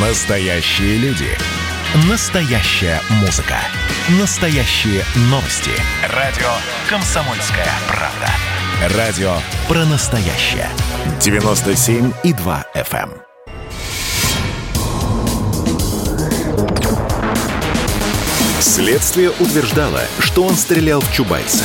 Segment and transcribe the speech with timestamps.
[0.00, 1.26] Настоящие люди.
[2.08, 3.56] Настоящая музыка.
[4.20, 5.72] Настоящие новости.
[6.14, 6.46] Радио
[6.88, 8.96] «Комсомольская правда».
[8.96, 9.32] Радио
[9.66, 10.68] про настоящее.
[11.18, 13.10] 97,2 FM.
[13.10, 13.28] эм.
[18.60, 21.64] Следствие утверждало, что он стрелял в Чубайса.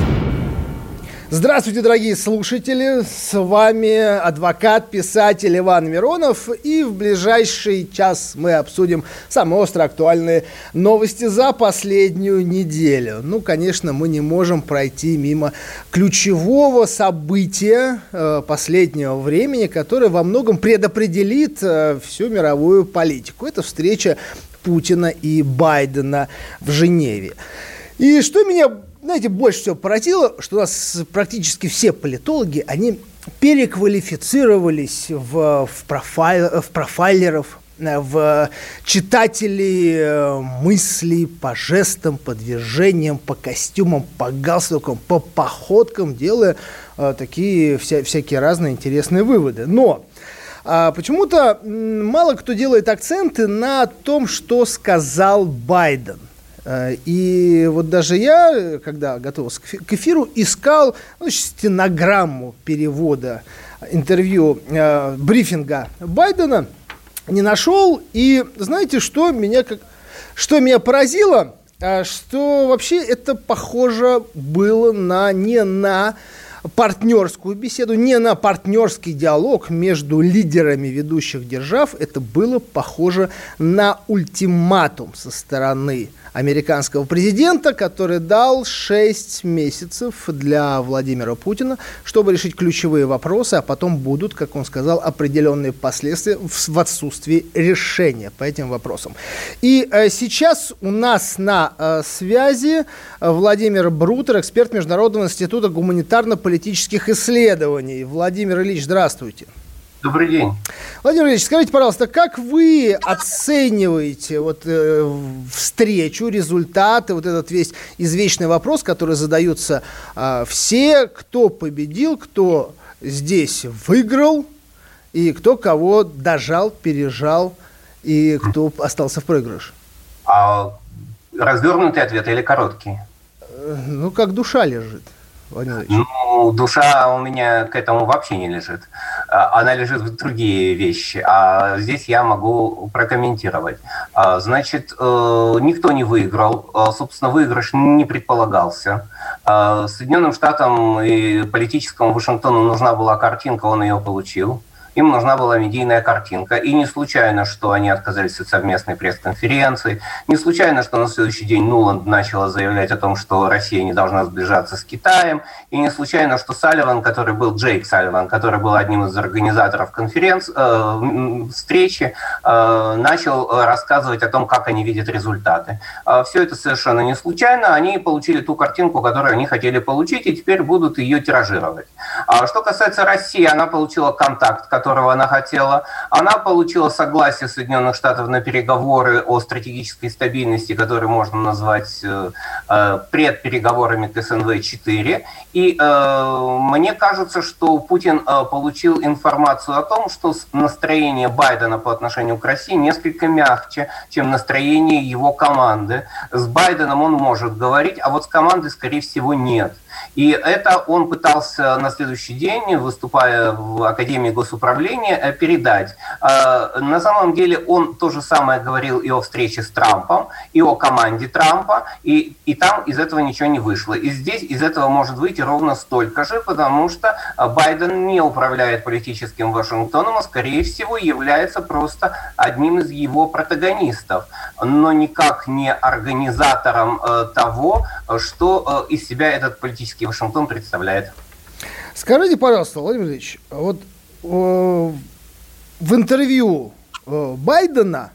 [1.33, 3.03] Здравствуйте, дорогие слушатели!
[3.03, 6.49] С вами адвокат, писатель Иван Миронов.
[6.65, 13.21] И в ближайший час мы обсудим самые остро актуальные новости за последнюю неделю.
[13.23, 15.53] Ну, конечно, мы не можем пройти мимо
[15.89, 23.45] ключевого события э, последнего времени, которое во многом предопределит э, всю мировую политику.
[23.45, 24.17] Это встреча
[24.63, 26.27] Путина и Байдена
[26.59, 27.35] в Женеве.
[27.99, 28.69] И что меня
[29.01, 32.99] знаете, больше всего поразило, что у нас практически все политологи, они
[33.39, 38.49] переквалифицировались в, в, профайл, в профайлеров, в
[38.83, 46.57] читателей э, мыслей по жестам, по движениям, по костюмам, по галстукам, по походкам, делая
[46.97, 49.65] э, такие вся, всякие разные интересные выводы.
[49.65, 50.05] Но
[50.63, 56.19] а почему-то мало кто делает акценты на том, что сказал Байден.
[56.65, 63.43] Э, и вот даже я, когда готовился к эфиру, искал ну, стенограмму перевода
[63.91, 66.67] интервью, э, брифинга Байдена,
[67.27, 68.01] не нашел.
[68.13, 69.79] И знаете, что меня, как,
[70.35, 71.55] что меня поразило?
[71.79, 76.15] Э, что вообще это похоже было на, не на
[76.75, 81.95] партнерскую беседу, не на партнерский диалог между лидерами ведущих держав.
[81.95, 91.35] Это было похоже на ультиматум со стороны американского президента, который дал 6 месяцев для Владимира
[91.35, 97.45] Путина, чтобы решить ключевые вопросы, а потом будут, как он сказал, определенные последствия в отсутствии
[97.53, 99.15] решения по этим вопросам.
[99.61, 102.85] И э, сейчас у нас на э, связи
[103.19, 108.03] Владимир Брутер, эксперт Международного института гуманитарно-политических исследований.
[108.03, 109.47] Владимир Ильич, здравствуйте.
[110.03, 110.51] Добрый день.
[111.03, 115.19] Владимир Ильич, скажите, пожалуйста, как вы оцениваете вот, э,
[115.53, 119.83] встречу, результаты, вот этот весь извечный вопрос, который задаются
[120.15, 124.45] э, все, кто победил, кто здесь выиграл,
[125.13, 127.55] и кто кого дожал, пережал,
[128.01, 129.73] и кто остался в проигрыше?
[130.25, 130.79] А
[131.37, 132.97] развернутый ответ или короткий?
[133.41, 135.03] Э, ну, как душа лежит.
[135.89, 138.81] Ну, душа у меня к этому вообще не лежит.
[139.27, 141.23] А, она лежит в другие вещи.
[141.25, 143.79] А здесь я могу прокомментировать.
[144.13, 146.69] А, значит, э, никто не выиграл.
[146.73, 149.07] А, собственно, выигрыш не предполагался.
[149.45, 154.61] Соединенным Штатам и политическому Вашингтону нужна была картинка, он ее получил
[154.95, 156.55] им нужна была медийная картинка.
[156.55, 161.63] И не случайно, что они отказались от совместной пресс-конференции, не случайно, что на следующий день
[161.63, 166.37] Нуланд начала заявлять о том, что Россия не должна сближаться с Китаем, и не случайно,
[166.37, 172.13] что Салливан, который был Джейк Салливан, который был одним из организаторов конференции, э, встречи,
[172.43, 175.79] э, начал рассказывать о том, как они видят результаты.
[176.05, 180.35] Э, все это совершенно не случайно, они получили ту картинку, которую они хотели получить, и
[180.35, 181.87] теперь будут ее тиражировать.
[182.27, 185.83] А что касается России, она получила контакт, которого она хотела.
[186.09, 192.31] Она получила согласие Соединенных Штатов на переговоры о стратегической стабильности, которые можно назвать э,
[192.69, 195.21] э, предпереговорами к СНВ-4.
[195.53, 198.21] И э, мне кажется, что Путин
[198.51, 205.03] получил информацию о том, что настроение Байдена по отношению к России несколько мягче, чем настроение
[205.03, 206.07] его команды.
[206.31, 209.73] С Байденом он может говорить, а вот с командой, скорее всего, нет.
[210.15, 215.95] И это он пытался на следующий день, выступая в Академии госуправления, э, передать.
[216.21, 220.61] Э, на самом деле он то же самое говорил и о встрече с Трампом, и
[220.61, 223.93] о команде Трампа, и, и там из этого ничего не вышло.
[223.93, 229.51] И здесь из этого может выйти ровно столько же, потому что Байден не управляет политическим
[229.53, 234.25] Вашингтоном, а скорее всего является просто одним из его протагонистов,
[234.61, 237.85] но никак не организатором э, того,
[238.17, 241.11] что из себя этот политический политический Вашингтон представляет.
[241.93, 243.77] Скажите, пожалуйста, Владимир Ильич, вот
[244.23, 244.27] э,
[245.79, 246.73] в интервью
[247.05, 248.11] э, Байдена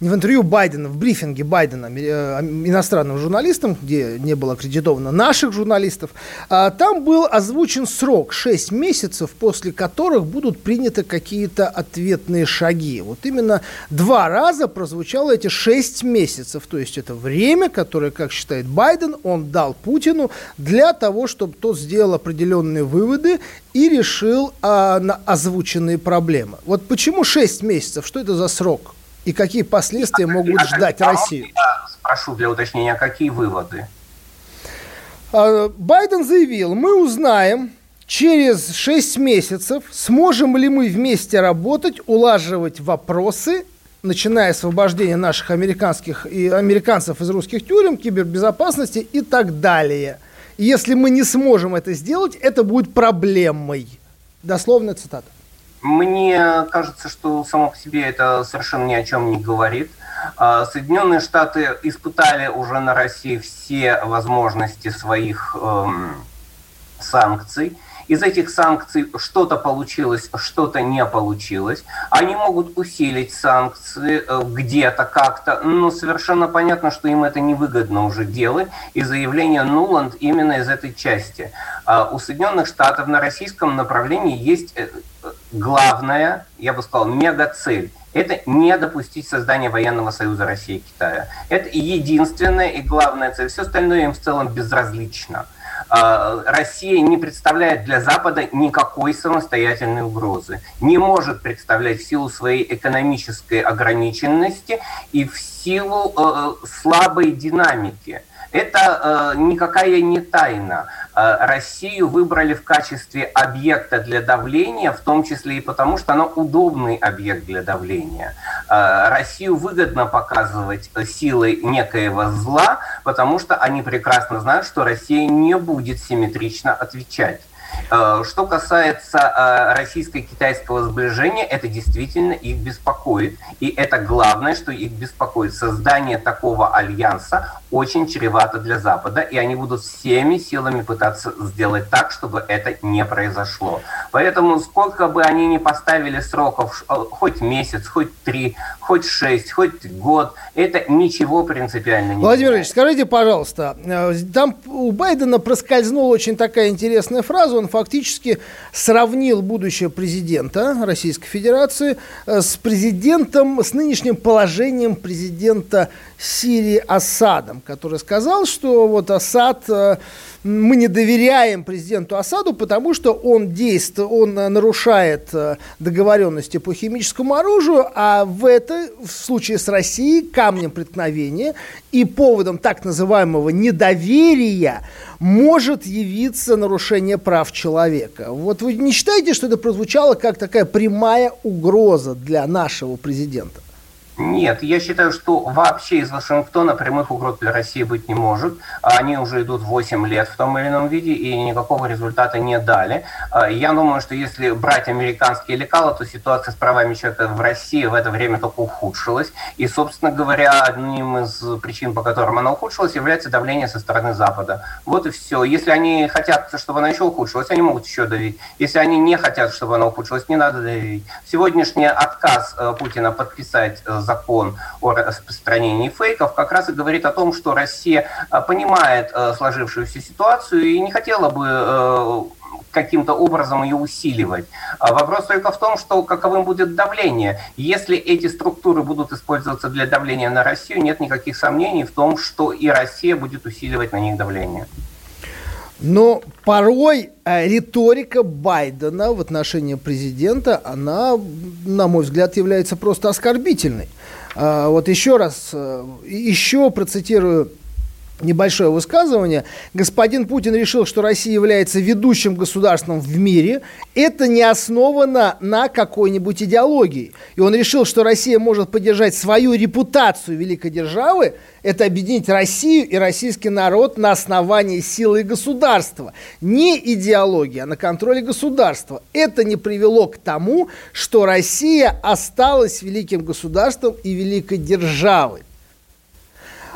[0.00, 5.52] не в интервью Байдена, в брифинге Байдена э, иностранным журналистам, где не было аккредитовано наших
[5.52, 6.10] журналистов,
[6.48, 13.00] а, там был озвучен срок 6 месяцев, после которых будут приняты какие-то ответные шаги.
[13.00, 18.66] Вот именно два раза прозвучало эти 6 месяцев, то есть это время, которое, как считает
[18.66, 23.40] Байден, он дал Путину для того, чтобы тот сделал определенные выводы
[23.72, 26.58] и решил а, на озвученные проблемы.
[26.66, 28.06] Вот почему 6 месяцев?
[28.06, 28.95] Что это за срок?
[29.26, 31.48] И какие последствия могут ждать Россию?
[31.52, 33.88] Я спрошу для уточнения, какие выводы?
[35.32, 37.72] А, Байден заявил, мы узнаем
[38.06, 43.66] через 6 месяцев, сможем ли мы вместе работать, улаживать вопросы,
[44.02, 50.20] начиная с освобождения наших американских и американцев из русских тюрем, кибербезопасности и так далее.
[50.56, 53.88] Если мы не сможем это сделать, это будет проблемой.
[54.44, 55.26] Дословная цитата.
[55.86, 59.92] Мне кажется, что само по себе это совершенно ни о чем не говорит.
[60.36, 66.16] А, Соединенные Штаты испытали уже на России все возможности своих эм,
[66.98, 67.78] санкций.
[68.08, 71.84] Из этих санкций что-то получилось, что-то не получилось.
[72.10, 78.24] Они могут усилить санкции э, где-то как-то, но совершенно понятно, что им это невыгодно уже
[78.24, 78.68] делать.
[78.94, 81.52] И заявление Нуланд именно из этой части.
[81.84, 84.88] А у Соединенных Штатов на российском направлении есть э,
[85.58, 91.28] главная, я бы сказал, мега-цель это не допустить создания военного союза России и Китая.
[91.50, 93.48] Это единственная и главная цель.
[93.48, 95.46] Все остальное им в целом безразлично.
[95.88, 102.66] А, Россия не представляет для Запада никакой самостоятельной угрозы, не может представлять в силу своей
[102.74, 104.80] экономической ограниченности
[105.12, 108.22] и в силу э, слабой динамики.
[108.56, 110.86] Это э, никакая не тайна.
[111.14, 116.24] Э, Россию выбрали в качестве объекта для давления, в том числе и потому, что она
[116.24, 118.34] удобный объект для давления.
[118.70, 125.54] Э, Россию выгодно показывать силой некоего зла, потому что они прекрасно знают, что Россия не
[125.58, 127.42] будет симметрично отвечать.
[127.90, 133.38] Э, что касается э, российско-китайского сближения, это действительно их беспокоит.
[133.60, 135.54] И это главное, что их беспокоит.
[135.54, 142.10] Создание такого альянса очень чревато для Запада, и они будут всеми силами пытаться сделать так,
[142.10, 143.80] чтобы это не произошло.
[144.12, 149.86] Поэтому сколько бы они ни поставили сроков, э, хоть месяц, хоть три, хоть шесть, хоть
[149.86, 153.76] год, это ничего принципиально не Владимир Ильич, скажите, пожалуйста,
[154.32, 158.38] там у Байдена проскользнула очень такая интересная фраза, он фактически
[158.72, 167.98] сравнил будущего президента Российской Федерации э, с президентом, с нынешним положением президента Сирии Асадом, который
[167.98, 169.96] сказал, что вот Асад э,
[170.44, 177.34] мы не доверяем президенту Асаду, потому что он действует, он нарушает э, договоренности по химическому
[177.34, 181.54] оружию, а в это, в случае с Россией, камнем преткновения
[181.92, 184.82] и поводом так называемого недоверия
[185.18, 188.30] может явиться нарушение прав человека.
[188.30, 193.65] Вот вы не считаете, что это прозвучало как такая прямая угроза для нашего президента?
[194.18, 198.54] Нет, я считаю, что вообще из Вашингтона прямых угроз для России быть не может.
[198.80, 203.04] Они уже идут 8 лет в том или ином виде и никакого результата не дали.
[203.30, 207.84] А, я думаю, что если брать американские лекала, то ситуация с правами человека в России
[207.84, 209.32] в это время только ухудшилась.
[209.58, 214.64] И, собственно говоря, одним из причин, по которым она ухудшилась, является давление со стороны Запада.
[214.86, 215.44] Вот и все.
[215.44, 218.38] Если они хотят, чтобы она еще ухудшилась, они могут еще давить.
[218.58, 221.04] Если они не хотят, чтобы она ухудшилась, не надо давить.
[221.30, 227.12] Сегодняшний отказ э, Путина подписать э, закон о распространении фейков как раз и говорит о
[227.12, 232.22] том, что Россия э, понимает э, сложившуюся ситуацию и не хотела бы э,
[232.70, 234.46] каким-то образом ее усиливать.
[234.78, 237.40] А вопрос только в том, что каковым будет давление.
[237.56, 242.52] Если эти структуры будут использоваться для давления на Россию, нет никаких сомнений в том, что
[242.52, 244.66] и Россия будет усиливать на них давление.
[245.80, 251.18] Но порой э, риторика Байдена в отношении президента, она,
[251.66, 253.88] на мой взгляд, является просто оскорбительной.
[254.34, 257.50] А, вот еще раз, э, еще процитирую
[258.20, 259.44] небольшое высказывание.
[259.74, 263.62] Господин Путин решил, что Россия является ведущим государством в мире.
[263.94, 267.12] Это не основано на какой-нибудь идеологии.
[267.36, 271.34] И он решил, что Россия может поддержать свою репутацию великой державы.
[271.62, 276.12] Это объединить Россию и российский народ на основании силы государства.
[276.40, 279.02] Не идеологии, а на контроле государства.
[279.12, 285.42] Это не привело к тому, что Россия осталась великим государством и великой державой.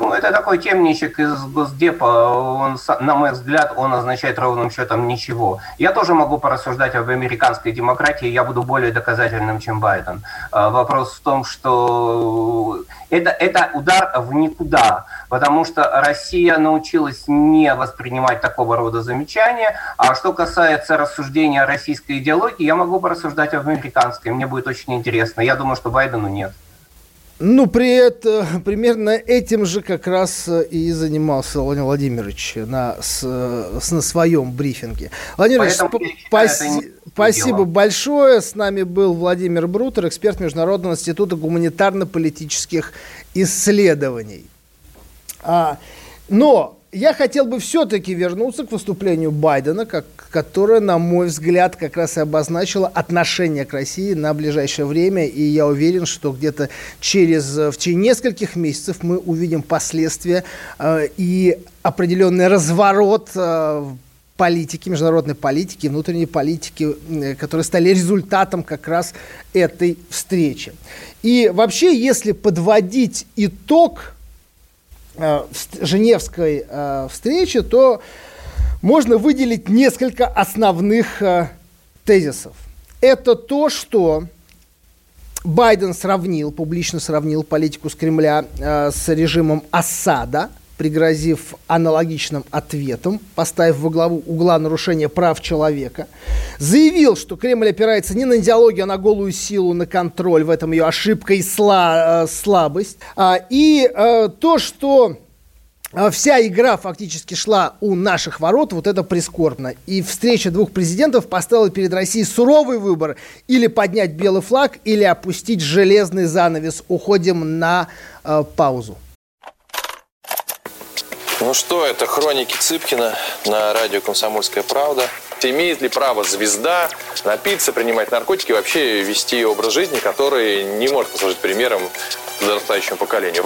[0.01, 2.05] Ну, это такой темничек из Госдепа.
[2.05, 5.59] Он, на мой взгляд, он означает ровным счетом ничего.
[5.77, 8.27] Я тоже могу порассуждать об американской демократии.
[8.27, 10.23] Я буду более доказательным, чем Байден.
[10.51, 17.71] А, вопрос в том, что это, это удар в никуда, потому что Россия научилась не
[17.75, 19.79] воспринимать такого рода замечания.
[19.97, 24.31] А что касается рассуждения о российской идеологии, я могу порассуждать об американской.
[24.31, 25.41] Мне будет очень интересно.
[25.41, 26.53] Я думаю, что Байдену нет.
[27.43, 33.23] Ну, при этом примерно этим же как раз э, и занимался Владимир Владимирович на, с,
[33.23, 35.09] с, на своем брифинге.
[35.37, 37.65] Владимир Владимирович, спаси, спасибо дело.
[37.65, 38.41] большое.
[38.41, 42.93] С нами был Владимир Брутер, эксперт Международного института гуманитарно-политических
[43.33, 44.45] исследований.
[45.41, 45.79] А,
[46.29, 51.95] но я хотел бы все-таки вернуться к выступлению Байдена, как, которое, на мой взгляд, как
[51.95, 55.25] раз и обозначило отношение к России на ближайшее время.
[55.25, 56.69] И я уверен, что где-то
[56.99, 60.43] через в течение нескольких месяцев мы увидим последствия
[60.79, 63.85] э, и определенный разворот э,
[64.35, 69.13] политики, международной политики, внутренней политики, э, которые стали результатом как раз
[69.53, 70.73] этой встречи.
[71.23, 74.20] И вообще, если подводить итог Э,
[75.17, 78.01] Женевской э, встречи, то
[78.81, 81.49] можно выделить несколько основных э,
[82.05, 82.53] тезисов.
[83.01, 84.25] Это то, что
[85.43, 90.49] Байден сравнил, публично сравнил политику с Кремля с режимом Асада–
[90.81, 96.07] пригрозив аналогичным ответом, поставив во главу угла нарушения прав человека,
[96.57, 100.71] заявил, что Кремль опирается не на идеологию, а на голую силу, на контроль, в этом
[100.71, 102.97] ее ошибка и сла, э, слабость.
[103.15, 105.17] А, и э, то, что
[105.93, 109.75] э, вся игра фактически шла у наших ворот, вот это прискорбно.
[109.85, 113.17] И встреча двух президентов поставила перед Россией суровый выбор.
[113.47, 116.83] Или поднять белый флаг, или опустить железный занавес.
[116.87, 117.87] Уходим на
[118.55, 118.97] паузу.
[121.41, 123.17] Ну что, это хроники Цыпкина
[123.47, 125.09] на радио «Комсомольская правда».
[125.41, 126.87] Имеет ли право звезда
[127.25, 131.81] напиться, принимать наркотики, вообще вести образ жизни, который не может послужить примером
[132.39, 133.45] подрастающему поколению?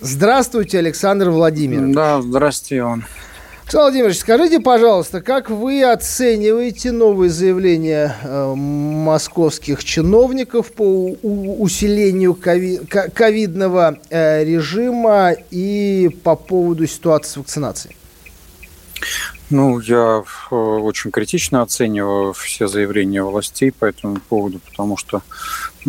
[0.00, 1.94] Здравствуйте, Александр Владимирович.
[1.96, 3.04] Да, здравствуйте, Иван.
[3.64, 12.76] Александр Владимирович, скажите, пожалуйста, как вы оцениваете новые заявления э, московских чиновников по усилению кови,
[13.14, 17.96] ковидного э, режима и по поводу ситуации с вакцинацией?
[19.52, 25.22] Ну, я э, очень критично оцениваю все заявления властей по этому поводу, потому что,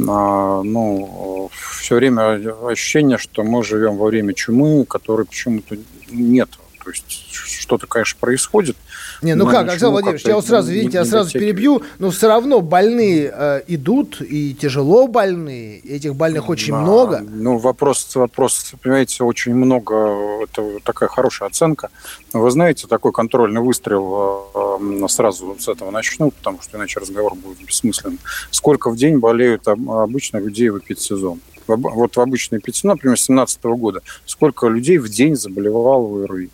[0.05, 5.77] а, ну, все время ощущение, что мы живем во время чумы, которой почему-то
[6.11, 6.49] нет.
[6.83, 8.75] То есть что-то, конечно, происходит.
[9.23, 12.59] Не, ну как, Александр Владимирович, я вот сразу, видите, я сразу перебью, но все равно
[12.59, 17.19] больные э, идут, и тяжело больные, этих больных очень да, много.
[17.19, 21.89] Ну, вопрос, вопрос, понимаете, очень много, это такая хорошая оценка.
[22.33, 27.65] Вы знаете, такой контрольный выстрел э, сразу с этого начну, потому что иначе разговор будет
[27.65, 28.19] бессмысленным.
[28.51, 31.39] Сколько в день болеют обычно людей в эпидсезон?
[31.67, 36.49] Вот в обычный эпидсезон, например, 2017 года, сколько людей в день заболевало в ОРВИ?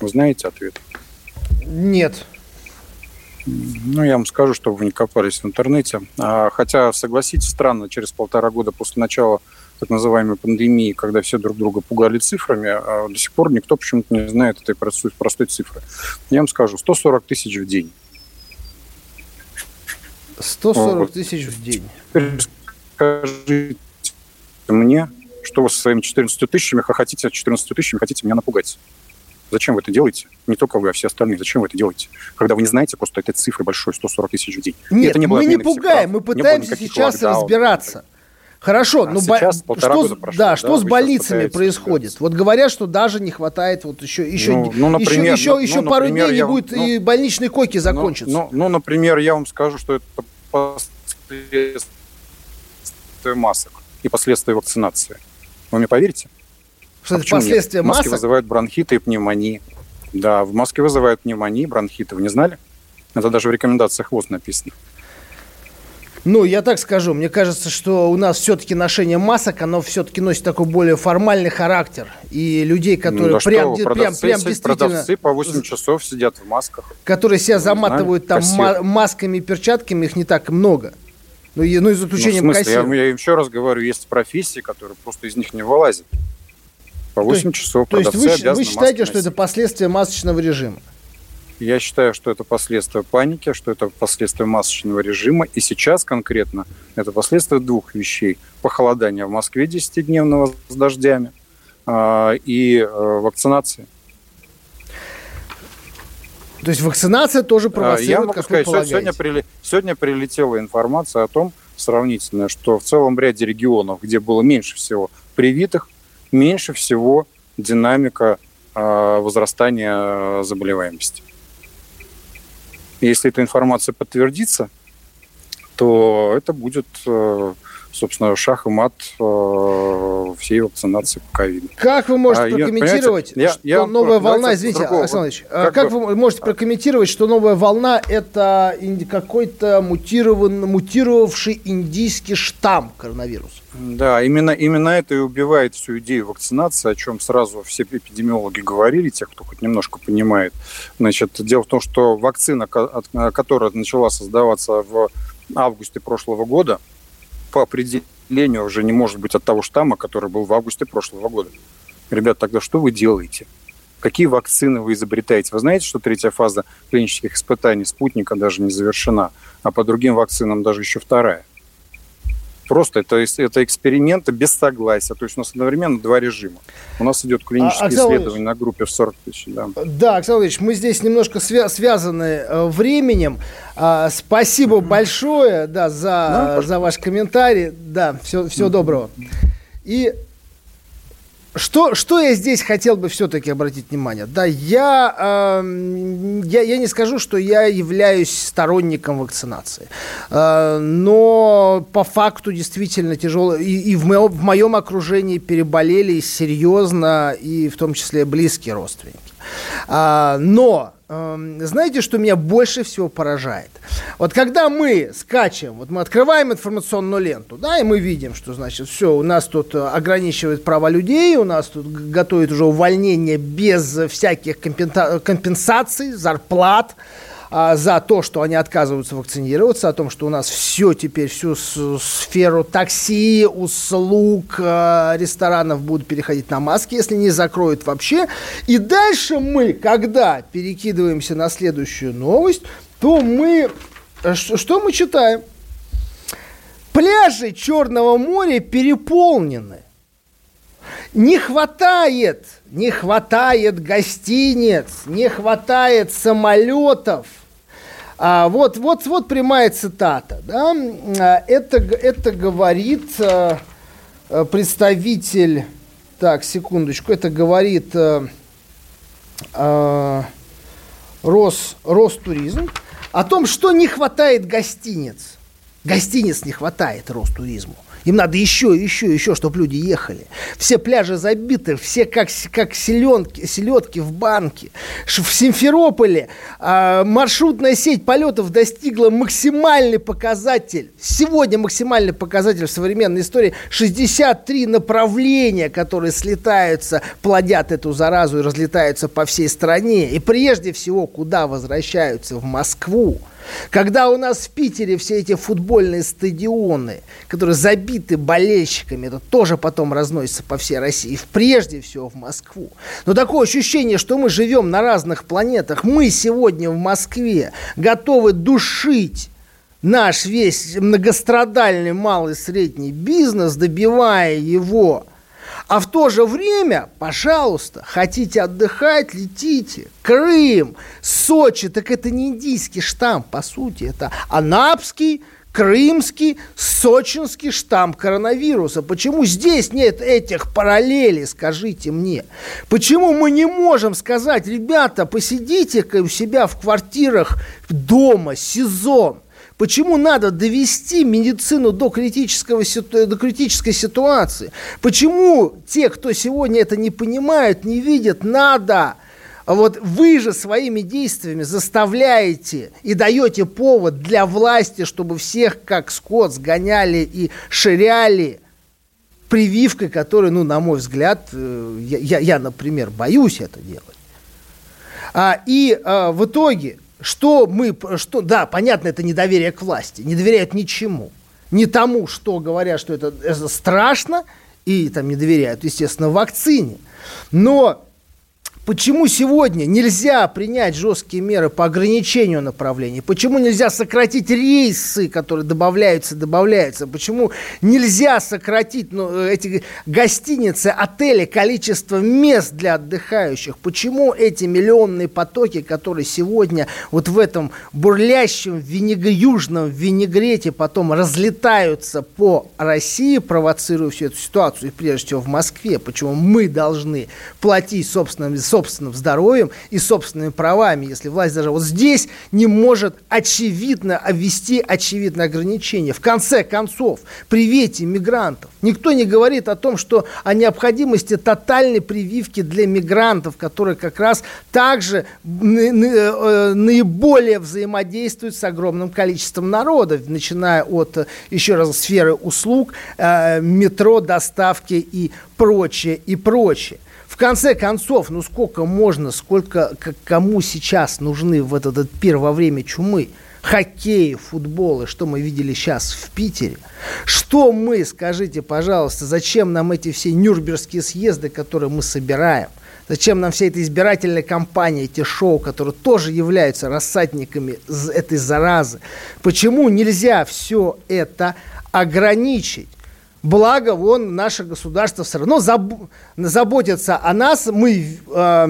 [0.00, 0.80] Вы знаете ответ?
[1.66, 2.24] Нет.
[3.46, 6.00] Ну, я вам скажу, чтобы вы не копались в интернете.
[6.18, 9.40] А, хотя, согласитесь, странно, через полтора года после начала
[9.80, 14.14] так называемой пандемии, когда все друг друга пугали цифрами, а до сих пор никто почему-то
[14.14, 15.80] не знает этой простой, простой цифры.
[16.28, 17.90] Я вам скажу, 140 тысяч в день.
[20.38, 21.12] 140 вот.
[21.12, 21.88] тысяч в день.
[22.94, 23.76] скажите
[24.68, 25.08] мне,
[25.42, 28.78] что вы со своими 14 тысячами хотите, 14 тысячами хотите меня напугать.
[29.50, 30.28] Зачем вы это делаете?
[30.46, 31.38] Не только вы, а все остальные.
[31.38, 32.08] Зачем вы это делаете?
[32.36, 34.74] Когда вы не знаете просто этой цифры большой, 140 тысяч в день.
[34.90, 37.42] Нет, не мы не пугаем, мы пытаемся сейчас локдаун.
[37.42, 38.04] разбираться.
[38.60, 39.74] Хорошо, а ну сейчас бо...
[39.78, 42.20] что, прошло, да, да, что с больницами происходит?
[42.20, 45.60] Вот говорят, что даже не хватает вот еще еще ну, ну, например, еще, еще, ну,
[45.60, 48.30] еще пару например, дней не будет ну, и больничные койки ну, закончатся.
[48.30, 50.04] Ну, ну, например, я вам скажу, что это
[50.50, 51.80] последствия
[53.34, 55.16] масок и последствия вакцинации.
[55.70, 56.28] Вы мне поверите?
[57.02, 57.86] Что а это последствия нет?
[57.86, 58.04] масок?
[58.04, 59.62] Маски вызывают бронхиты и пневмонии.
[60.12, 62.14] Да, в Москве вызывают пневмонии, бронхиты.
[62.14, 62.58] Вы не знали?
[63.14, 64.72] Это даже в рекомендациях ВОЗ написано.
[66.24, 70.44] Ну, я так скажу, мне кажется, что у нас все-таки ношение масок, оно все-таки носит
[70.44, 72.08] такой более формальный характер.
[72.30, 74.76] И людей, которые да прям, что, прям, прям действительно...
[74.76, 76.92] Продавцы по 8 часов сидят в масках.
[77.04, 78.42] Которые себя Вы заматывают знали?
[78.42, 78.82] там Кассир.
[78.82, 80.92] масками и перчатками, их не так много.
[81.54, 82.72] Ну, и, ну и за исключением ну, в смысле?
[82.74, 86.06] Я, я еще раз говорю, есть профессии, которые просто из них не вылазят.
[87.14, 90.80] По 8 то часов То есть вы, вы считаете, что это последствия масочного режима?
[91.58, 95.46] Я считаю, что это последствия паники, что это последствия масочного режима.
[95.54, 98.38] И сейчас конкретно это последствия двух вещей.
[98.62, 101.32] Похолодания в Москве 10-дневного с дождями
[101.86, 103.86] э, и э, вакцинации.
[106.62, 110.58] То есть вакцинация тоже а, провоцирует, Я могу как сказать, вы сегодня, прили, сегодня прилетела
[110.58, 115.88] информация о том, сравнительно, что в целом ряде регионов, где было меньше всего привитых,
[116.32, 118.38] меньше всего динамика
[118.74, 121.22] а, возрастания заболеваемости.
[123.00, 124.68] Если эта информация подтвердится,
[125.76, 127.54] то это будет, э,
[127.92, 131.68] собственно, шах и мат э, всей вакцинации по ковиду.
[131.76, 135.64] Как вы можете а, прокомментировать, я, что я, новая волна, извините, другого, Александр Ильич, а
[135.64, 138.76] как, как вы можете прокомментировать, что новая волна– это
[139.10, 143.60] какой-то мутирован, мутировавший индийский штамм коронавируса?
[143.72, 149.10] Да, именно, именно это и убивает всю идею вакцинации, о чем сразу все эпидемиологи говорили,
[149.10, 150.52] те, кто хоть немножко понимает.
[150.98, 155.08] Значит, дело в том, что вакцина, которая начала создаваться в
[155.54, 156.80] августе прошлого года,
[157.50, 161.50] по определению уже не может быть от того штамма, который был в августе прошлого года.
[162.10, 163.46] Ребят, тогда что вы делаете?
[164.00, 165.50] Какие вакцины вы изобретаете?
[165.52, 169.30] Вы знаете, что третья фаза клинических испытаний спутника даже не завершена,
[169.62, 171.44] а по другим вакцинам даже еще вторая?
[172.70, 175.14] Просто это, это эксперименты без согласия.
[175.14, 176.60] То есть у нас одновременно два режима.
[177.00, 179.46] У нас идет клиническое а, исследование на группе в 40 тысяч.
[179.48, 183.40] Да, да Александр Ильич, мы здесь немножко свя- связаны э, временем.
[183.74, 187.72] А, спасибо большое да, за, да, за ваш комментарий.
[187.72, 189.10] Да, все, всего доброго.
[189.84, 190.14] И
[191.54, 194.26] что, что я здесь хотел бы все-таки обратить внимание?
[194.26, 199.88] Да, я, э, я, я не скажу, что я являюсь сторонником вакцинации.
[200.30, 203.56] Э, но по факту действительно тяжело.
[203.56, 209.18] И, и в, моем, в моем окружении переболели серьезно, и в том числе близкие родственники.
[209.88, 213.70] Э, но знаете, что меня больше всего поражает?
[214.18, 218.88] Вот когда мы скачем, вот мы открываем информационную ленту, да, и мы видим, что, значит,
[218.88, 223.98] все, у нас тут э, ограничивают права людей, у нас тут готовят уже увольнение без
[224.08, 226.94] всяких компенсаций, зарплат,
[227.50, 231.56] а, за то, что они отказываются вакцинироваться, о том, что у нас все теперь, всю
[231.56, 238.28] сферу такси, услуг, а, ресторанов будут переходить на маски, если не закроют вообще.
[238.68, 242.62] И дальше мы, когда перекидываемся на следующую новость,
[243.00, 243.70] то мы...
[244.22, 245.42] Э, что мы читаем?
[246.92, 249.78] Пляжи Черного моря переполнены.
[251.14, 257.26] Не хватает, не хватает гостиниц, не хватает самолетов.
[258.22, 260.42] А, вот, вот, вот прямая цитата.
[260.44, 260.72] Да?
[261.18, 263.58] А, это, это говорит а,
[264.52, 265.64] представитель,
[266.18, 268.26] так, секундочку, это говорит а,
[269.54, 270.26] а,
[271.22, 272.68] Рос, Ростуризм
[273.10, 275.38] о том, что не хватает гостиниц.
[275.84, 277.76] Гостиниц не хватает Ростуризму.
[278.04, 280.26] Им надо еще, еще, еще, чтобы люди ехали.
[280.56, 284.70] Все пляжи забиты, все как, как селенки, селедки в банке.
[285.06, 290.90] В Симферополе э, маршрутная сеть полетов достигла максимальный показатель.
[291.00, 299.08] Сегодня максимальный показатель в современной истории 63 направления, которые слетаются, плодят эту заразу и разлетаются
[299.08, 300.10] по всей стране.
[300.10, 302.36] И прежде всего, куда возвращаются?
[302.36, 303.20] В Москву.
[303.70, 309.92] Когда у нас в Питере все эти футбольные стадионы, которые забиты болельщиками, это тоже потом
[309.92, 312.70] разносится по всей России, прежде всего в Москву.
[313.06, 315.84] Но такое ощущение, что мы живем на разных планетах.
[315.84, 319.30] Мы сегодня в Москве готовы душить
[319.82, 325.06] наш весь многострадальный малый средний бизнес, добивая его
[325.70, 329.86] а в то же время, пожалуйста, хотите отдыхать, летите.
[330.02, 338.82] Крым, Сочи, так это не индийский штамм, по сути, это анапский, крымский, сочинский штамм коронавируса.
[338.82, 342.24] Почему здесь нет этих параллелей, скажите мне?
[342.68, 349.20] Почему мы не можем сказать, ребята, посидите-ка у себя в квартирах дома, сезон,
[349.60, 352.64] Почему надо довести медицину до, критического,
[353.06, 354.52] до критической ситуации?
[354.80, 358.94] Почему те, кто сегодня это не понимают, не видят, надо
[359.44, 366.32] вот вы же своими действиями заставляете и даете повод для власти, чтобы всех как скот
[366.32, 368.40] сгоняли и ширяли
[369.28, 373.84] прививкой, которой, ну, на мой взгляд, э, я, я, я например, боюсь это делать.
[375.12, 380.14] А, и а, в итоге что мы, что, да, понятно, это недоверие к власти, не
[380.14, 381.10] доверяют ничему.
[381.50, 384.24] Не тому, что говорят, что это, это страшно,
[384.66, 386.76] и там не доверяют, естественно, вакцине.
[387.32, 387.84] Но
[388.66, 393.00] Почему сегодня нельзя принять жесткие меры по ограничению направлений?
[393.00, 396.86] Почему нельзя сократить рейсы, которые добавляются, добавляются?
[396.86, 403.56] Почему нельзя сократить ну, эти гостиницы, отели, количество мест для отдыхающих?
[403.58, 408.98] Почему эти миллионные потоки, которые сегодня вот в этом бурлящем винег...
[409.06, 415.78] южном винегрете потом разлетаются по России, провоцируя всю эту ситуацию, и прежде всего в Москве?
[415.78, 417.08] Почему мы должны
[417.40, 424.00] платить собственным собственным здоровьем и собственными правами, если власть даже вот здесь не может очевидно
[424.10, 425.92] ввести очевидное ограничение.
[425.92, 428.50] В конце концов, привейте мигрантов.
[428.62, 434.22] Никто не говорит о том, что о необходимости тотальной прививки для мигрантов, которые как раз
[434.50, 443.40] также э, наиболее взаимодействуют с огромным количеством народа, начиная от, еще раз, сферы услуг, э,
[443.40, 446.80] метро, доставки и прочее, и прочее
[447.20, 449.72] конце концов, ну сколько можно, сколько
[450.04, 453.10] кому сейчас нужны в этот, этот пир во время чумы?
[453.42, 456.58] хоккей, футбол, и что мы видели сейчас в Питере.
[457.06, 462.48] Что мы, скажите, пожалуйста, зачем нам эти все нюрнбергские съезды, которые мы собираем?
[462.86, 467.58] Зачем нам вся эта избирательная кампания, эти шоу, которые тоже являются рассадниками
[467.94, 468.80] этой заразы?
[469.22, 471.34] Почему нельзя все это
[471.72, 472.68] ограничить?
[473.22, 477.46] Благо, вон, наше государство все равно заб- заботится о нас.
[477.46, 478.48] Мы э,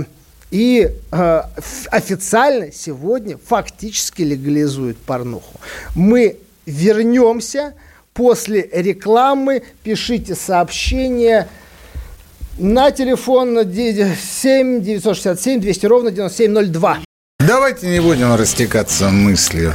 [0.50, 1.42] и э,
[1.90, 5.60] официально сегодня фактически легализует порнуху.
[5.94, 7.74] Мы вернемся
[8.14, 9.62] после рекламы.
[9.82, 11.48] Пишите сообщения
[12.58, 16.98] на телефон 7 967 200 ровно 9702.
[17.40, 19.74] Давайте не будем растекаться мыслью.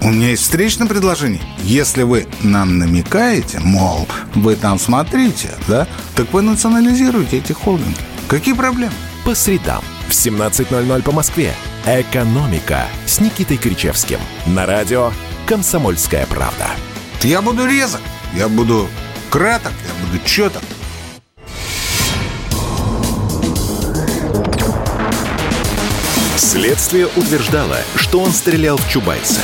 [0.00, 1.40] У меня есть встречное предложение.
[1.62, 7.96] Если вы нам намекаете, мол, вы там смотрите, да, так вы национализируете эти холдинги.
[8.28, 8.92] Какие проблемы?
[9.24, 11.52] По средам в 17.00 по Москве.
[11.86, 14.18] «Экономика» с Никитой Кричевским.
[14.46, 15.12] На радио
[15.46, 16.66] «Комсомольская правда».
[17.22, 18.00] Я буду резок,
[18.34, 18.88] я буду
[19.30, 20.62] краток, я буду четок.
[26.36, 29.40] Следствие утверждало, что он стрелял в Чубайса.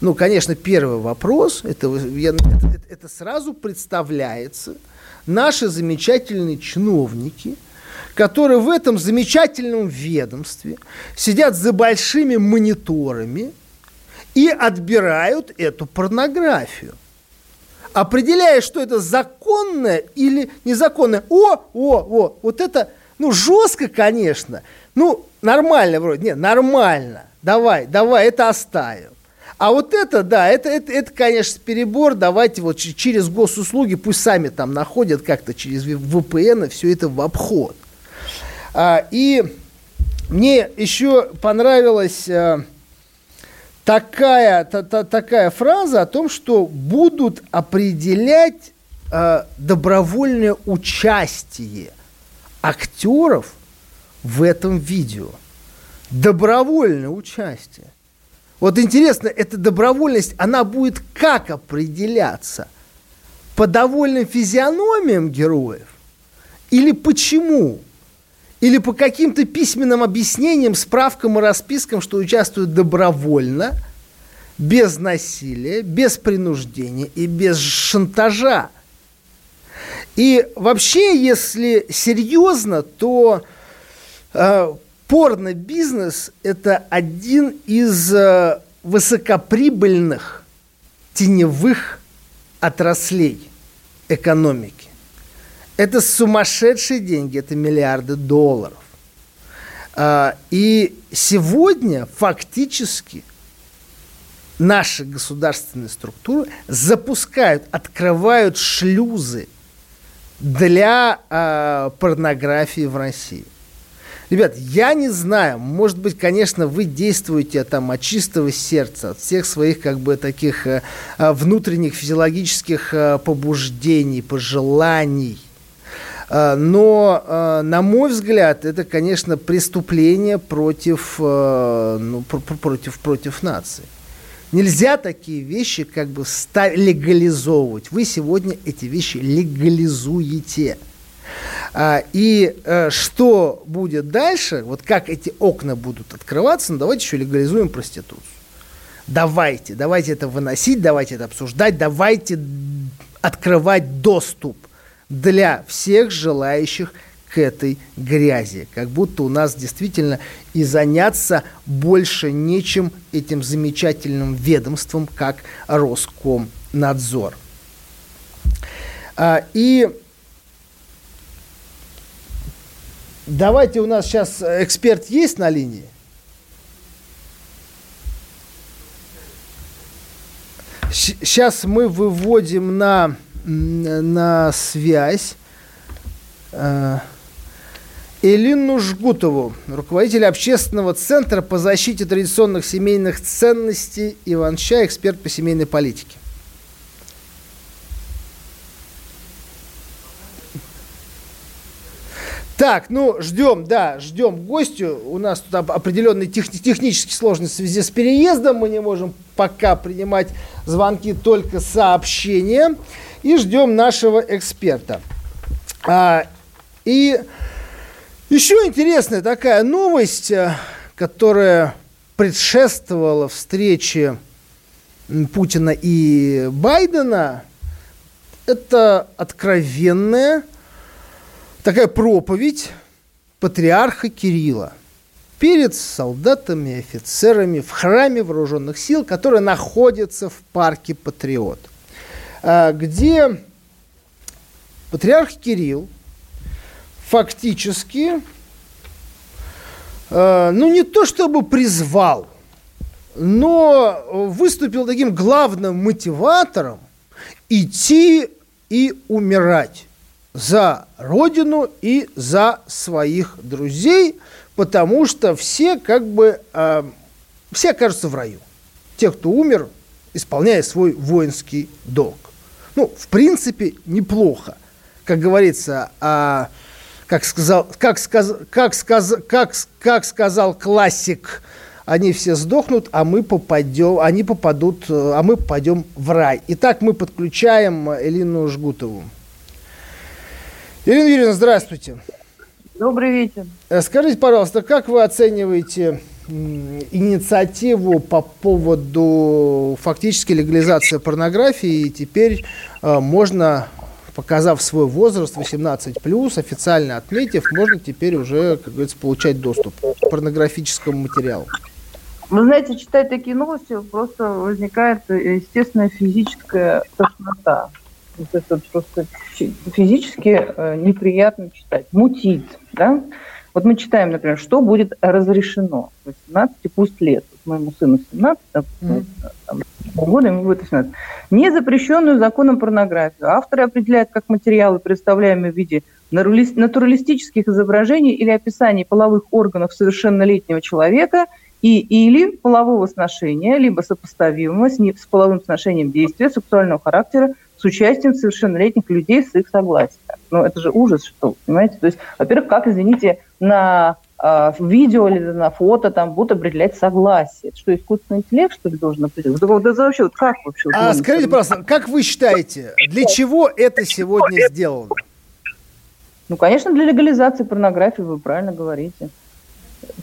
[0.00, 4.76] Ну, конечно, первый вопрос, это, я, это, это сразу представляется–
[5.26, 7.56] наши замечательные чиновники,
[8.14, 10.76] которые в этом замечательном ведомстве
[11.16, 13.52] сидят за большими мониторами
[14.34, 16.94] и отбирают эту порнографию.
[17.92, 21.24] Определяя, что это законное или незаконное.
[21.28, 24.62] О, о, о, вот это, ну, жестко, конечно.
[24.94, 26.22] Ну, нормально вроде.
[26.22, 27.24] Нет, нормально.
[27.42, 29.10] Давай, давай, это оставим.
[29.60, 32.14] А вот это, да, это, это, это, конечно, перебор.
[32.14, 37.76] Давайте вот через госуслуги, пусть сами там находят как-то через VPN все это в обход.
[38.72, 39.54] А, и
[40.30, 42.64] мне еще понравилась а,
[43.84, 48.72] такая, та, та, такая фраза о том, что будут определять
[49.12, 51.90] а, добровольное участие
[52.62, 53.52] актеров
[54.22, 55.28] в этом видео.
[56.10, 57.89] Добровольное участие.
[58.60, 62.68] Вот интересно, эта добровольность, она будет как определяться?
[63.56, 65.88] По довольным физиономиям героев?
[66.70, 67.80] Или почему?
[68.60, 73.72] Или по каким-то письменным объяснениям, справкам и распискам, что участвуют добровольно,
[74.58, 78.68] без насилия, без принуждения и без шантажа?
[80.16, 83.42] И вообще, если серьезно, то
[84.34, 84.74] э,
[85.10, 90.44] порно-бизнес– это один из э, высокоприбыльных
[91.12, 91.98] теневых
[92.60, 93.50] отраслей
[94.08, 94.88] экономики.
[95.76, 98.78] Это сумасшедшие деньги, это миллиарды долларов.
[99.94, 103.24] А, и сегодня фактически
[104.60, 109.48] наши государственные структуры запускают, открывают шлюзы
[110.38, 113.44] для э, порнографии в России.
[114.30, 119.44] Ребят, я не знаю, может быть, конечно, вы действуете там от чистого сердца, от всех
[119.44, 120.82] своих как бы таких э,
[121.18, 125.38] э внутренних физиологических э, побуждений, пожеланий.
[126.32, 133.82] Но, на мой взгляд, это, конечно, преступление против, ну, пр против, против нации.
[134.52, 137.90] Нельзя такие вещи как бы легализовывать.
[137.90, 140.78] Вы сегодня эти вещи легализуете.
[141.72, 147.16] А, и а, что будет дальше, вот как эти окна будут открываться, ну давайте еще
[147.16, 148.24] легализуем проституцию.
[149.06, 152.38] Давайте, давайте это выносить, давайте это обсуждать, давайте
[153.20, 154.56] открывать доступ
[155.08, 156.92] для всех желающих
[157.28, 158.68] к этой грязи.
[158.74, 160.18] Как будто у нас действительно
[160.52, 167.36] и заняться больше нечем этим замечательным ведомством, как Роскомнадзор.
[169.16, 169.88] А, и
[173.30, 175.84] Давайте у нас сейчас эксперт есть на линии?
[180.90, 183.14] Сейчас мы выводим на,
[183.44, 185.36] на связь.
[186.50, 186.98] Э,
[188.20, 196.19] Элину Жгутову, руководитель общественного центра по защите традиционных семейных ценностей Иван-Ча, эксперт по семейной политике.
[202.60, 205.00] Так, ну, ждем, да, ждем гостю.
[205.06, 208.56] У нас тут определенные тех, технические сложности в связи с переездом.
[208.56, 210.28] Мы не можем пока принимать
[210.66, 212.76] звонки, только сообщения.
[213.22, 215.00] И ждем нашего эксперта.
[215.88, 216.26] А,
[216.84, 217.18] и
[218.28, 220.54] еще интересная такая новость, э,
[220.96, 221.74] которая
[222.16, 224.18] предшествовала встрече
[225.32, 227.42] Путина и Байдена.
[228.44, 230.42] Это откровенная
[231.62, 232.70] такая проповедь
[233.38, 234.72] патриарха Кирилла
[235.38, 241.58] перед солдатами офицерами в храме вооруженных сил, который находится в парке Патриот,
[242.42, 243.42] а, где
[244.90, 245.88] патриарх Кирилл
[247.08, 248.20] фактически,
[250.10, 252.28] а, ну не то чтобы призвал,
[253.14, 256.80] но выступил таким главным мотиватором
[257.48, 258.28] идти
[258.68, 259.86] и умирать
[260.32, 264.18] за родину и за своих друзей,
[264.54, 266.82] потому что все как бы, э,
[267.52, 268.38] все окажутся в раю.
[268.96, 269.68] Те, кто умер,
[270.14, 272.18] исполняя свой воинский долг.
[272.76, 274.56] Ну, в принципе, неплохо.
[275.04, 276.48] Как говорится, а,
[277.06, 281.42] как, сказал, как, сказ, как, сказ, как, как сказал классик,
[281.84, 286.40] они все сдохнут, а мы попадем, они попадут, а мы попадем в рай.
[286.46, 289.02] Итак, мы подключаем Элину Жгутову.
[290.86, 291.98] Ирина Юрьевна, здравствуйте.
[292.78, 293.44] Добрый вечер.
[293.68, 302.46] Э, скажите, пожалуйста, как вы оцениваете инициативу по поводу фактически легализации порнографии, и теперь
[302.80, 303.68] э, можно,
[304.14, 310.96] показав свой возраст 18+, официально отметив, можно теперь уже, как говорится, получать доступ к порнографическому
[310.96, 311.46] материалу?
[312.30, 317.68] Вы знаете, читать такие новости просто возникает естественная физическая тошнота
[318.32, 319.06] это просто
[319.38, 323.02] физически э, неприятно читать, мутит, да?
[323.52, 327.24] Вот мы читаем, например, что будет разрешено 18 пусть лет.
[327.32, 329.04] Вот моему сыну 17, да, mm-hmm.
[329.46, 329.62] там,
[329.96, 330.92] года ему будет 18.
[331.30, 339.24] Незапрещенную законом порнографию авторы определяют как материалы, представляемые в виде натуралистических изображений или описаний половых
[339.32, 341.26] органов совершеннолетнего человека
[341.62, 348.14] и или полового сношения, либо сопоставимого с, с половым сношением действия сексуального характера с участием
[348.14, 349.98] совершеннолетних людей с их согласия.
[350.30, 351.76] Ну, это же ужас, что, понимаете?
[351.78, 357.50] То есть, во-первых, как, извините, на э, видео или на фото там будут определять согласие.
[357.50, 359.42] Это что, искусственный интеллект, что ли, должен определять?
[359.42, 360.70] Вот, это вообще, вот как вообще?
[360.72, 364.94] А, скажите, пожалуйста, как вы считаете, для чего это сегодня сделано?
[366.30, 369.10] Ну, конечно, для легализации порнографии, вы правильно говорите.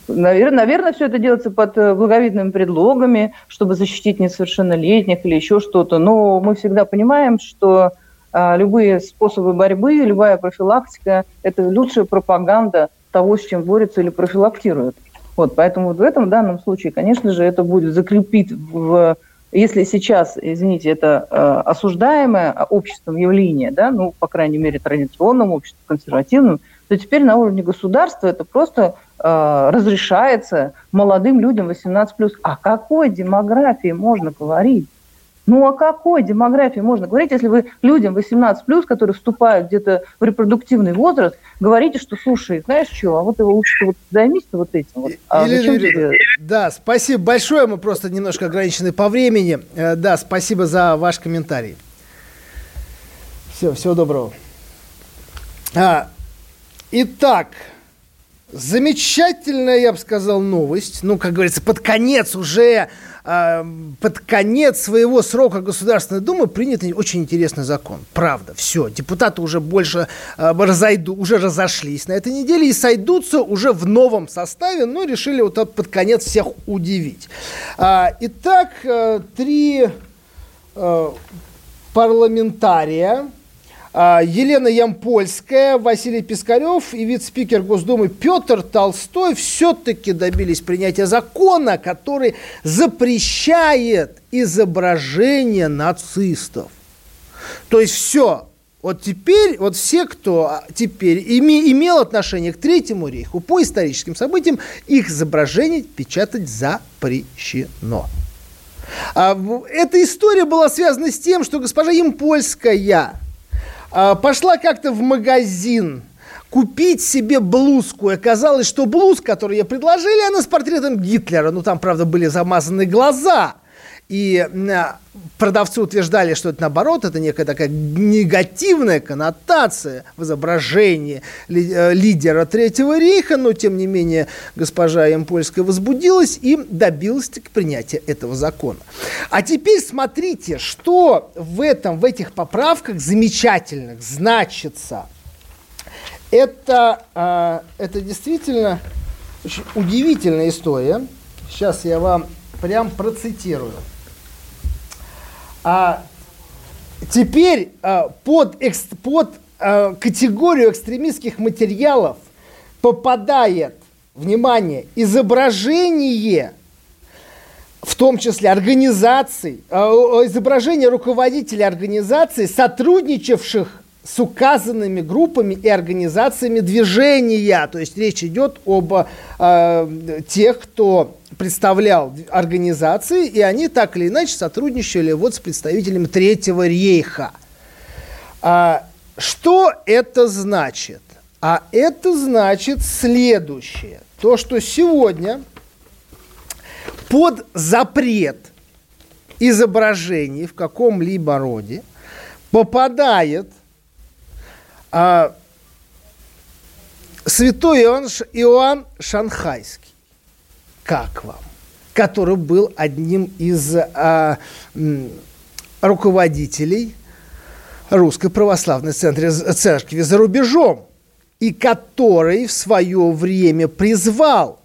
[0.07, 5.97] Наверное, наверное, все это делается под э, благовидными предлогами, чтобы защитить несовершеннолетних или еще что-то.
[5.97, 7.91] Но мы всегда понимаем, что
[8.31, 14.95] а, любые способы борьбы, любая профилактика– это лучшая пропаганда того, с чем борются или профилактируют.
[15.35, 19.17] Вот, поэтому вот в этом данном случае, конечно же, это будет закрепить в
[19.53, 25.81] если сейчас, извините, это э, осуждаемое обществом явление, да, ну, по крайней мере, традиционным обществом,
[25.87, 32.31] консервативным, то теперь на уровне государства это просто э, разрешается молодым людям 18+.
[32.41, 34.87] О какой демографии можно говорить?
[35.47, 40.91] Ну, о какой демографии можно говорить, если вы людям 18+, которые вступают где-то в репродуктивный
[40.91, 44.89] возраст, говорите, что, слушай, знаешь что, а вот его лучше вот займись вот этим.
[44.95, 45.13] Вот.
[45.29, 49.59] А Елена Юрьевна, да, спасибо большое, мы просто немножко ограничены по времени.
[49.75, 51.77] Э, да, спасибо за ваш комментарий.
[53.53, 54.33] Все, всего доброго.
[55.75, 56.09] А,
[56.91, 57.49] итак,
[58.51, 61.03] замечательная, я бы сказал, новость.
[61.03, 62.89] Ну, как говорится, под конец уже
[63.29, 63.67] а,
[63.99, 67.99] под конец своего срока Государственной Думы принят очень интересный закон.
[68.13, 68.87] Правда, все.
[68.87, 70.07] Депутаты уже больше
[70.37, 75.41] э, разойду, уже разошлись на этой неделе и сойдутся уже в новом составе, но решили
[75.41, 77.27] вот под конец всех удивить.
[77.77, 79.89] А, итак, э, три
[80.75, 81.09] э,
[81.93, 83.29] парламентария
[83.93, 94.21] Елена Ямпольская, Василий Пискарев и вице-спикер Госдумы Петр Толстой все-таки добились принятия закона, который запрещает
[94.31, 96.71] изображение нацистов.
[97.69, 98.47] То есть все,
[98.81, 104.59] вот теперь, вот все, кто теперь име, имел отношение к Третьему рейху по историческим событиям,
[104.85, 108.07] их изображение печатать запрещено.
[109.15, 109.37] А,
[109.69, 113.19] эта история была связана с тем, что госпожа а,
[113.91, 116.03] пошла как-то в магазин,
[116.49, 118.11] купить себе блузку.
[118.11, 121.51] И оказалось, что блузка, которую ей предложили, она с портретом Гитлера.
[121.51, 123.55] Ну, там, правда, были замазаны глаза.
[124.09, 124.47] И
[125.37, 132.97] продавцы утверждали, что это наоборот, это некая такая негативная коннотация в изображении э, лидера Третьего
[132.97, 138.79] рейха, но тем не менее госпожа Ямпольская возбудилась и добилась таки принятия этого закона.
[139.29, 145.07] А теперь смотрите, что в этом, в этих поправках замечательных значится.
[146.31, 148.79] Это, э, это действительно
[149.43, 151.05] очень удивительная история.
[151.49, 152.25] Сейчас я вам
[152.61, 153.73] прям процитирую.
[155.69, 156.01] А
[157.11, 158.55] теперь а, под,
[159.03, 162.15] под а, категорию экстремистских материалов
[162.79, 163.75] попадает,
[164.15, 166.53] внимание, изображение,
[167.81, 169.91] в том числе организаций, а,
[170.25, 177.67] изображение руководителей организаций, сотрудничавших с указанными группами и организациями движения.
[177.67, 184.33] То есть речь идет об э, тех, кто представлял организации, и они так или иначе
[184.33, 187.31] сотрудничали вот с представителями Третьего рейха.
[188.41, 188.87] А,
[189.17, 191.01] что это значит?
[191.41, 194.01] А это значит следующее.
[194.21, 195.41] То, что сегодня
[197.09, 198.37] под запрет
[199.39, 201.83] изображений в каком-либо роде
[202.51, 203.47] попадает
[204.91, 205.35] а,
[207.25, 209.93] святой Иоанн, Иоанн Шанхайский.
[210.83, 211.39] Как вам?
[211.93, 214.37] Который был одним из а,
[215.81, 216.95] руководителей
[217.89, 220.85] Русской Православной Церкви за рубежом,
[221.39, 224.59] и который в свое время призвал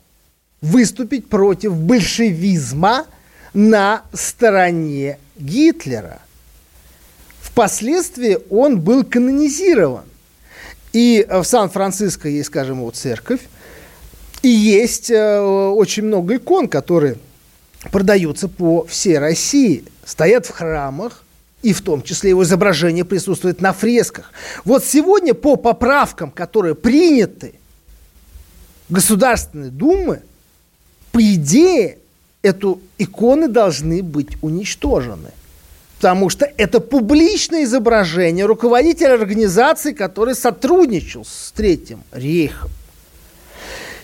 [0.61, 3.07] выступить против большевизма
[3.53, 6.21] на стороне Гитлера.
[7.41, 10.05] Впоследствии он был канонизирован.
[10.93, 13.41] И в Сан-Франциско есть, скажем, вот церковь,
[14.43, 17.17] и есть э, очень много икон, которые
[17.91, 21.25] продаются по всей России, стоят в храмах,
[21.63, 24.33] и в том числе его изображение присутствует на фресках.
[24.65, 27.55] Вот сегодня по поправкам, которые приняты
[28.89, 30.23] Государственной Думы,
[31.13, 31.99] по идее,
[32.43, 35.31] эту иконы должны быть уничтожены
[36.03, 42.71] потому что это публичное изображение руководителя организации, который сотрудничал с Третьим рейхом.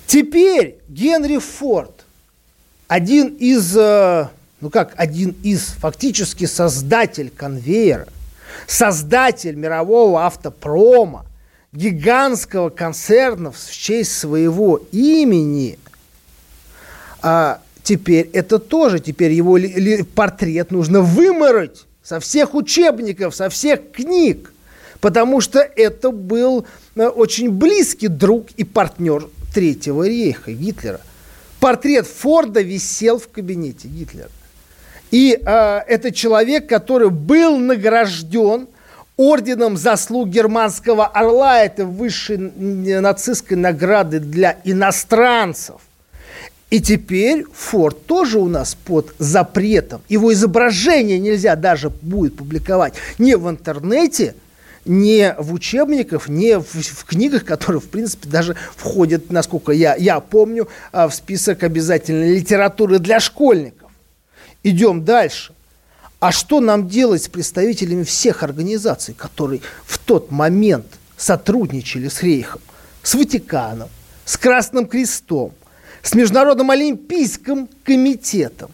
[0.07, 2.05] Теперь Генри Форд,
[2.86, 4.28] один из, э,
[4.61, 8.07] ну как, один из, фактически создатель конвейера,
[8.68, 11.26] создатель мирового автопрома,
[11.72, 15.80] гигантского концерна в честь своего имени,
[17.22, 19.59] а теперь это тоже, теперь его
[20.14, 24.50] портрет нужно вымороть со всех учебников, со всех книг,
[25.00, 26.64] потому что это был
[26.96, 31.02] э, очень близкий друг и партнер Третьего рейха Гитлера.
[31.61, 34.30] Портрет Форда висел в кабинете Гитлера.
[35.11, 38.68] И э, это человек, который был награжден
[39.18, 45.82] орденом заслуг германского орла, это высшей нацистской награды для иностранцев.
[46.70, 50.02] И теперь Форд тоже у нас под запретом.
[50.08, 54.34] Его изображение нельзя даже будет публиковать не в интернете,
[54.84, 60.20] не в учебниках, не в, в книгах, которые, в принципе, даже входят, насколько я, я
[60.20, 63.90] помню, а, в список обязательной литературы для школьников.
[64.62, 65.54] Идем дальше.
[66.20, 72.60] А что нам делать с представителями всех организаций, которые в тот момент сотрудничали с Рейхом,
[73.02, 73.88] с Ватиканом,
[74.24, 75.52] с Красным Крестом,
[76.03, 78.70] с Международным Олимпийским комитетом.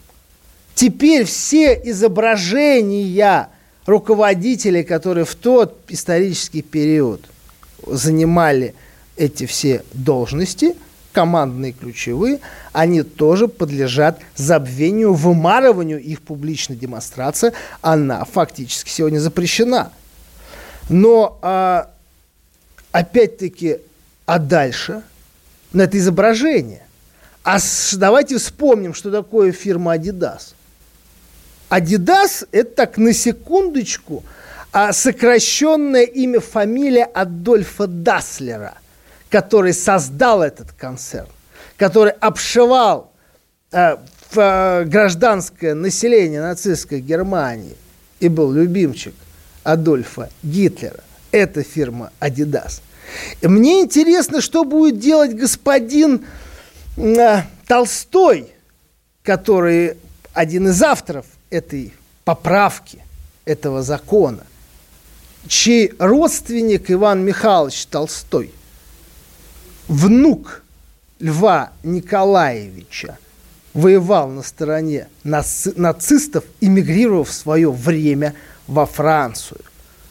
[0.73, 3.49] Теперь все изображения
[3.85, 7.21] руководителей, которые в тот исторический период
[7.85, 8.75] занимали
[9.15, 10.75] эти все должности,
[11.13, 12.41] командные ключевые,
[12.73, 19.93] они тоже подлежат забвению, вымарыванию их публичная демонстрация, она фактически сегодня запрещена.
[20.89, 21.89] Но а,
[22.91, 23.77] опять-таки,
[24.25, 25.03] а дальше
[25.71, 26.84] на это изображение
[27.45, 27.59] а
[27.93, 30.53] давайте вспомним, что такое фирма Adidas.
[31.69, 34.23] Adidas– это так на секундочку
[34.77, 38.73] а сокращенное имя, фамилия Адольфа Даслера,
[39.29, 41.29] который создал этот концерн,
[41.77, 43.13] который обшивал
[43.71, 43.95] э,
[44.31, 47.77] в, э, гражданское население нацистской Германии
[48.19, 49.13] и был любимчик
[49.63, 50.99] Адольфа Гитлера.
[51.31, 52.81] Это фирма Adidas.
[53.41, 56.25] Мне интересно, что будет делать господин
[57.67, 58.51] Толстой,
[59.23, 59.97] который
[60.33, 61.93] один из авторов этой
[62.23, 62.99] поправки,
[63.45, 64.43] этого закона,
[65.47, 68.51] чей родственник Иван Михайлович Толстой
[69.87, 70.63] внук
[71.19, 73.17] Льва Николаевича
[73.73, 78.33] воевал на стороне наци нацистов, эмигрировав в свое время
[78.67, 79.61] во Францию.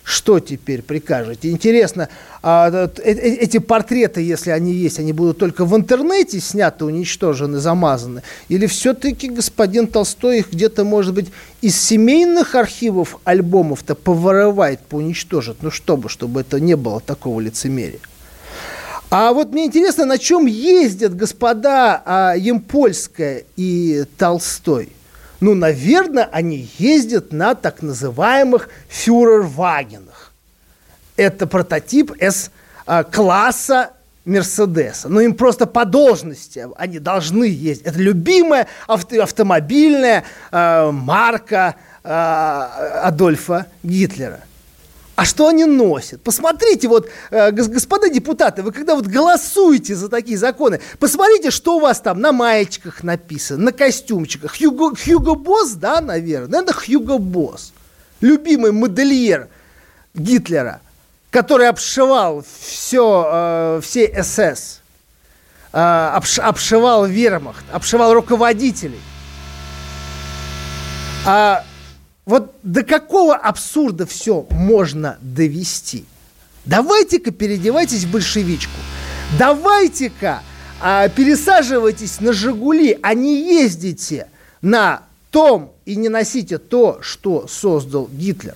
[0.02, 1.50] Что теперь прикажете?
[1.50, 7.58] Интересно, э, э, эти портреты, если они есть, они будут только в интернете сняты, уничтожены,
[7.58, 8.22] замазаны?
[8.48, 11.28] Или все-таки господин Толстой их где-то, может быть,
[11.62, 15.58] из семейных архивов альбомов-то поворовает, поуничтожит?
[15.62, 18.00] Ну, чтобы, чтобы это не было такого лицемерия.
[19.08, 24.90] А вот мне интересно, на чем ездят господа а, Емпольская и Толстой?
[25.40, 30.13] Ну, наверное, они ездят на так называемых фюрервагенах.
[31.16, 33.90] Это прототип С-класса
[34.24, 35.08] Мерседеса.
[35.08, 37.86] Ну, им просто по должности они должны ездить.
[37.86, 44.40] Это любимая авто автомобильная э, марка э, Адольфа Гитлера–
[45.16, 46.22] а что они носят?
[46.22, 51.80] Посмотрите, вот, э, господа депутаты, вы когда вот голосуете за такие законы, посмотрите, что у
[51.80, 54.56] вас там на маечках написано, на костюмчиках.
[54.56, 56.62] Хьюго, Хьюго Босс, да, наверное?
[56.62, 57.72] Это Хьюго Босс.
[58.20, 59.48] Любимый модельер
[60.14, 60.80] Гитлера,
[61.34, 64.80] который обшивал все, э, все СС,
[65.72, 69.00] э, обш, обшивал вермахт, обшивал руководителей.
[71.26, 71.64] А
[72.24, 76.04] вот до какого абсурда все можно довести?
[76.66, 78.78] Давайте-ка переодевайтесь в большевичку.
[79.36, 80.40] Давайте-ка
[80.80, 84.28] а, пересаживайтесь на «Жигули», а не ездите
[84.62, 88.54] на том и не носите то, что создал Гитлер.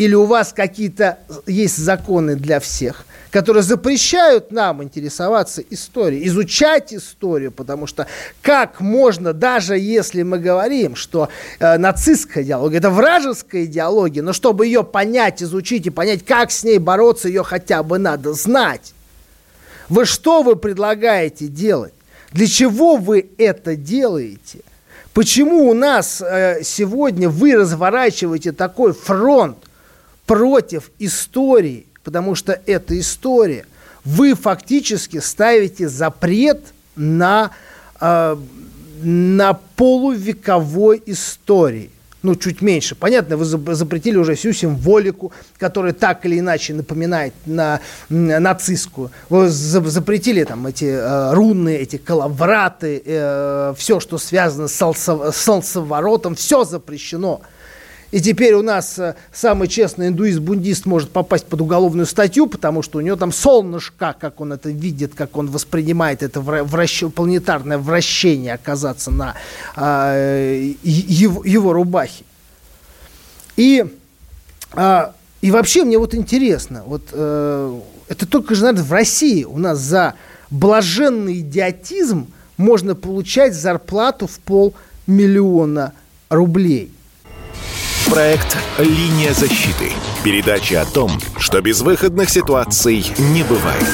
[0.00, 7.52] Или у вас какие-то есть законы для всех, которые запрещают нам интересоваться историей, изучать историю,
[7.52, 8.06] потому что
[8.40, 11.28] как можно, даже если мы говорим, что
[11.58, 16.64] э, нацистская идеология– это вражеская идеология, но чтобы ее понять, изучить и понять, как с
[16.64, 18.94] ней бороться, ее хотя бы надо знать.
[19.90, 21.92] Вы что вы предлагаете делать?
[22.32, 24.60] Для чего вы это делаете?
[25.12, 29.58] Почему у нас э, сегодня вы разворачиваете такой фронт
[30.30, 33.66] против истории, потому что это история,
[34.04, 37.50] вы фактически ставите запрет на,
[38.00, 38.36] э,
[39.02, 41.90] на полувековой истории.
[42.22, 42.94] Ну, чуть меньше.
[42.94, 49.10] Понятно, вы запретили уже всю символику, которая так или иначе напоминает на, на нацистскую.
[49.30, 56.62] Вы запретили там эти э, руны, эти калавраты, э, все, что связано с солнцеворотом, все
[56.62, 57.40] запрещено.
[58.10, 62.98] И теперь у нас э, самый честный индуист-бундист может попасть под уголовную статью, потому что
[62.98, 67.04] у него там солнышко, как он это видит, как он воспринимает это вращ...
[67.14, 69.34] планетарное вращение оказаться на
[69.76, 72.24] э, его, его рубахе.
[73.56, 73.84] И,
[74.72, 75.00] э,
[75.40, 79.78] и вообще мне вот интересно, вот э, это только же, наверное, в России у нас
[79.78, 80.14] за
[80.50, 85.92] блаженный идиотизм можно получать зарплату в полмиллиона
[86.28, 86.92] рублей–
[88.10, 89.92] Проект «Линия защиты».
[90.24, 93.86] Передача о том, что безвыходных ситуаций не бывает.